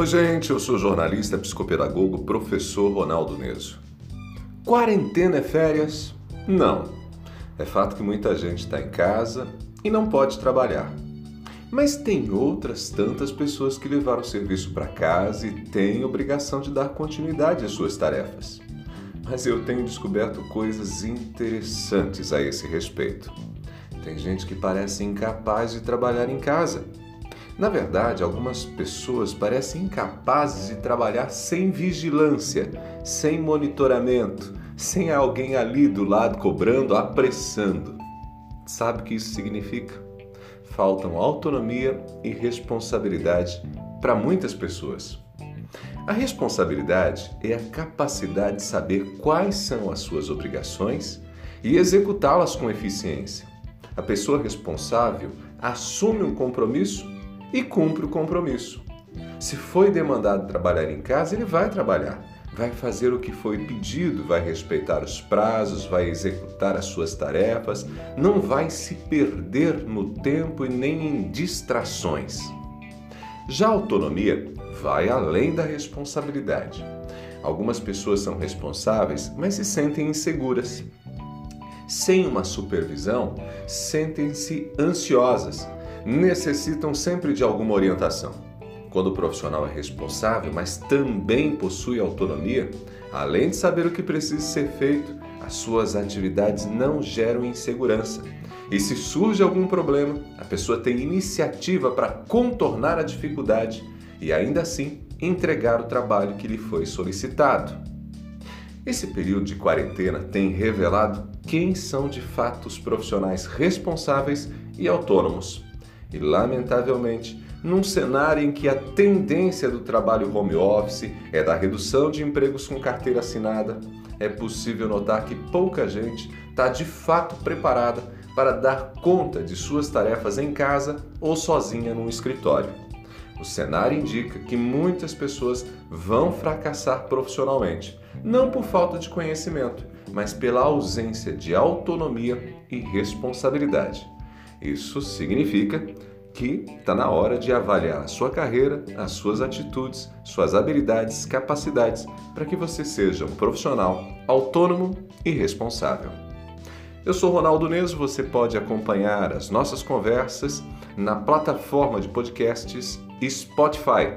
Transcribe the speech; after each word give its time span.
Oi, 0.00 0.06
gente, 0.06 0.48
eu 0.48 0.58
sou 0.58 0.78
jornalista, 0.78 1.36
psicopedagogo, 1.36 2.24
professor 2.24 2.90
Ronaldo 2.90 3.36
Neso. 3.36 3.78
Quarentena 4.64 5.36
é 5.36 5.42
férias? 5.42 6.14
Não. 6.48 6.84
É 7.58 7.66
fato 7.66 7.94
que 7.96 8.02
muita 8.02 8.34
gente 8.34 8.60
está 8.60 8.80
em 8.80 8.88
casa 8.88 9.46
e 9.84 9.90
não 9.90 10.08
pode 10.08 10.38
trabalhar. 10.38 10.90
Mas 11.70 11.98
tem 11.98 12.30
outras 12.30 12.88
tantas 12.88 13.30
pessoas 13.30 13.76
que 13.76 13.90
levaram 13.90 14.22
o 14.22 14.24
serviço 14.24 14.72
para 14.72 14.86
casa 14.86 15.46
e 15.46 15.66
têm 15.66 16.02
obrigação 16.02 16.62
de 16.62 16.70
dar 16.70 16.88
continuidade 16.88 17.66
às 17.66 17.72
suas 17.72 17.94
tarefas. 17.94 18.58
Mas 19.28 19.44
eu 19.44 19.66
tenho 19.66 19.84
descoberto 19.84 20.40
coisas 20.48 21.04
interessantes 21.04 22.32
a 22.32 22.40
esse 22.40 22.66
respeito. 22.66 23.30
Tem 24.02 24.16
gente 24.16 24.46
que 24.46 24.54
parece 24.54 25.04
incapaz 25.04 25.72
de 25.72 25.82
trabalhar 25.82 26.30
em 26.30 26.38
casa 26.38 26.86
na 27.60 27.68
verdade, 27.68 28.22
algumas 28.22 28.64
pessoas 28.64 29.34
parecem 29.34 29.82
incapazes 29.82 30.68
de 30.68 30.76
trabalhar 30.76 31.28
sem 31.28 31.70
vigilância, 31.70 32.70
sem 33.04 33.38
monitoramento, 33.38 34.54
sem 34.78 35.12
alguém 35.12 35.54
ali 35.54 35.86
do 35.86 36.02
lado 36.02 36.38
cobrando, 36.38 36.96
apressando. 36.96 37.98
Sabe 38.64 39.02
o 39.02 39.04
que 39.04 39.16
isso 39.16 39.34
significa? 39.34 39.92
Faltam 40.70 41.18
autonomia 41.18 42.02
e 42.24 42.30
responsabilidade 42.30 43.60
para 44.00 44.14
muitas 44.14 44.54
pessoas. 44.54 45.18
A 46.06 46.12
responsabilidade 46.14 47.30
é 47.44 47.52
a 47.52 47.68
capacidade 47.68 48.56
de 48.56 48.62
saber 48.62 49.18
quais 49.18 49.54
são 49.56 49.90
as 49.90 49.98
suas 49.98 50.30
obrigações 50.30 51.20
e 51.62 51.76
executá-las 51.76 52.56
com 52.56 52.70
eficiência. 52.70 53.46
A 53.94 54.00
pessoa 54.00 54.42
responsável 54.42 55.30
assume 55.60 56.22
um 56.22 56.34
compromisso 56.34 57.19
e 57.52 57.62
cumpre 57.62 58.04
o 58.04 58.08
compromisso. 58.08 58.82
Se 59.38 59.56
foi 59.56 59.90
demandado 59.90 60.46
trabalhar 60.46 60.90
em 60.90 61.00
casa, 61.00 61.34
ele 61.34 61.44
vai 61.44 61.70
trabalhar, 61.70 62.22
vai 62.52 62.70
fazer 62.70 63.12
o 63.12 63.18
que 63.18 63.32
foi 63.32 63.58
pedido, 63.58 64.24
vai 64.24 64.44
respeitar 64.44 65.02
os 65.02 65.20
prazos, 65.20 65.86
vai 65.86 66.08
executar 66.08 66.76
as 66.76 66.84
suas 66.84 67.14
tarefas, 67.14 67.86
não 68.16 68.40
vai 68.40 68.68
se 68.68 68.94
perder 68.94 69.78
no 69.78 70.10
tempo 70.10 70.66
e 70.66 70.68
nem 70.68 71.06
em 71.06 71.30
distrações. 71.30 72.40
Já 73.48 73.66
a 73.66 73.72
autonomia 73.72 74.52
vai 74.80 75.08
além 75.08 75.54
da 75.54 75.64
responsabilidade. 75.64 76.84
Algumas 77.42 77.80
pessoas 77.80 78.20
são 78.20 78.36
responsáveis, 78.36 79.32
mas 79.36 79.54
se 79.54 79.64
sentem 79.64 80.08
inseguras. 80.08 80.84
Sem 81.88 82.26
uma 82.26 82.44
supervisão, 82.44 83.34
sentem-se 83.66 84.70
ansiosas 84.78 85.66
necessitam 86.04 86.94
sempre 86.94 87.32
de 87.32 87.42
alguma 87.42 87.74
orientação. 87.74 88.32
Quando 88.90 89.08
o 89.08 89.14
profissional 89.14 89.66
é 89.66 89.72
responsável, 89.72 90.52
mas 90.52 90.76
também 90.76 91.54
possui 91.54 92.00
autonomia, 92.00 92.70
além 93.12 93.50
de 93.50 93.56
saber 93.56 93.86
o 93.86 93.90
que 93.90 94.02
precisa 94.02 94.40
ser 94.40 94.68
feito, 94.72 95.14
as 95.40 95.54
suas 95.54 95.94
atividades 95.94 96.66
não 96.66 97.00
geram 97.00 97.44
insegurança. 97.44 98.22
E 98.70 98.78
se 98.78 98.96
surge 98.96 99.42
algum 99.42 99.66
problema, 99.66 100.20
a 100.38 100.44
pessoa 100.44 100.78
tem 100.78 100.98
iniciativa 100.98 101.90
para 101.90 102.08
contornar 102.08 102.98
a 102.98 103.02
dificuldade 103.02 103.82
e 104.20 104.32
ainda 104.32 104.62
assim 104.62 105.00
entregar 105.20 105.80
o 105.80 105.84
trabalho 105.84 106.36
que 106.36 106.46
lhe 106.46 106.58
foi 106.58 106.86
solicitado. 106.86 107.76
Esse 108.84 109.08
período 109.08 109.44
de 109.44 109.56
quarentena 109.56 110.20
tem 110.20 110.50
revelado 110.50 111.28
quem 111.46 111.74
são 111.74 112.08
de 112.08 112.20
fato 112.20 112.66
os 112.66 112.78
profissionais 112.78 113.44
responsáveis 113.44 114.48
e 114.78 114.88
autônomos. 114.88 115.64
E, 116.12 116.18
lamentavelmente, 116.18 117.42
num 117.62 117.82
cenário 117.82 118.42
em 118.42 118.52
que 118.52 118.68
a 118.68 118.74
tendência 118.74 119.70
do 119.70 119.80
trabalho 119.80 120.34
home 120.34 120.54
office 120.54 121.12
é 121.32 121.42
da 121.42 121.54
redução 121.54 122.10
de 122.10 122.22
empregos 122.22 122.66
com 122.66 122.80
carteira 122.80 123.20
assinada, 123.20 123.78
é 124.18 124.28
possível 124.28 124.88
notar 124.88 125.24
que 125.24 125.34
pouca 125.34 125.88
gente 125.88 126.30
está 126.48 126.68
de 126.68 126.84
fato 126.84 127.36
preparada 127.42 128.02
para 128.34 128.52
dar 128.52 128.92
conta 129.02 129.42
de 129.42 129.56
suas 129.56 129.88
tarefas 129.88 130.38
em 130.38 130.52
casa 130.52 130.96
ou 131.20 131.36
sozinha 131.36 131.94
num 131.94 132.08
escritório. 132.08 132.70
O 133.40 133.44
cenário 133.44 133.98
indica 133.98 134.38
que 134.38 134.56
muitas 134.56 135.14
pessoas 135.14 135.66
vão 135.90 136.30
fracassar 136.30 137.04
profissionalmente, 137.04 137.98
não 138.22 138.50
por 138.50 138.62
falta 138.62 138.98
de 138.98 139.08
conhecimento, 139.08 139.86
mas 140.12 140.32
pela 140.32 140.60
ausência 140.60 141.32
de 141.32 141.54
autonomia 141.54 142.54
e 142.70 142.80
responsabilidade. 142.80 144.06
Isso 144.60 145.00
significa 145.00 145.82
que 146.32 146.64
está 146.78 146.94
na 146.94 147.10
hora 147.10 147.38
de 147.38 147.52
avaliar 147.52 148.02
a 148.02 148.08
sua 148.08 148.30
carreira, 148.30 148.84
as 148.96 149.12
suas 149.12 149.40
atitudes, 149.40 150.10
suas 150.24 150.54
habilidades, 150.54 151.26
capacidades, 151.26 152.06
para 152.34 152.44
que 152.44 152.54
você 152.54 152.84
seja 152.84 153.24
um 153.24 153.34
profissional 153.34 154.04
autônomo 154.26 154.96
e 155.24 155.30
responsável. 155.30 156.10
Eu 157.04 157.14
sou 157.14 157.32
Ronaldo 157.32 157.68
Neso, 157.68 157.96
você 157.96 158.22
pode 158.22 158.56
acompanhar 158.56 159.32
as 159.32 159.50
nossas 159.50 159.82
conversas 159.82 160.62
na 160.96 161.16
plataforma 161.16 162.00
de 162.00 162.08
podcasts 162.08 163.00
Spotify. 163.28 164.16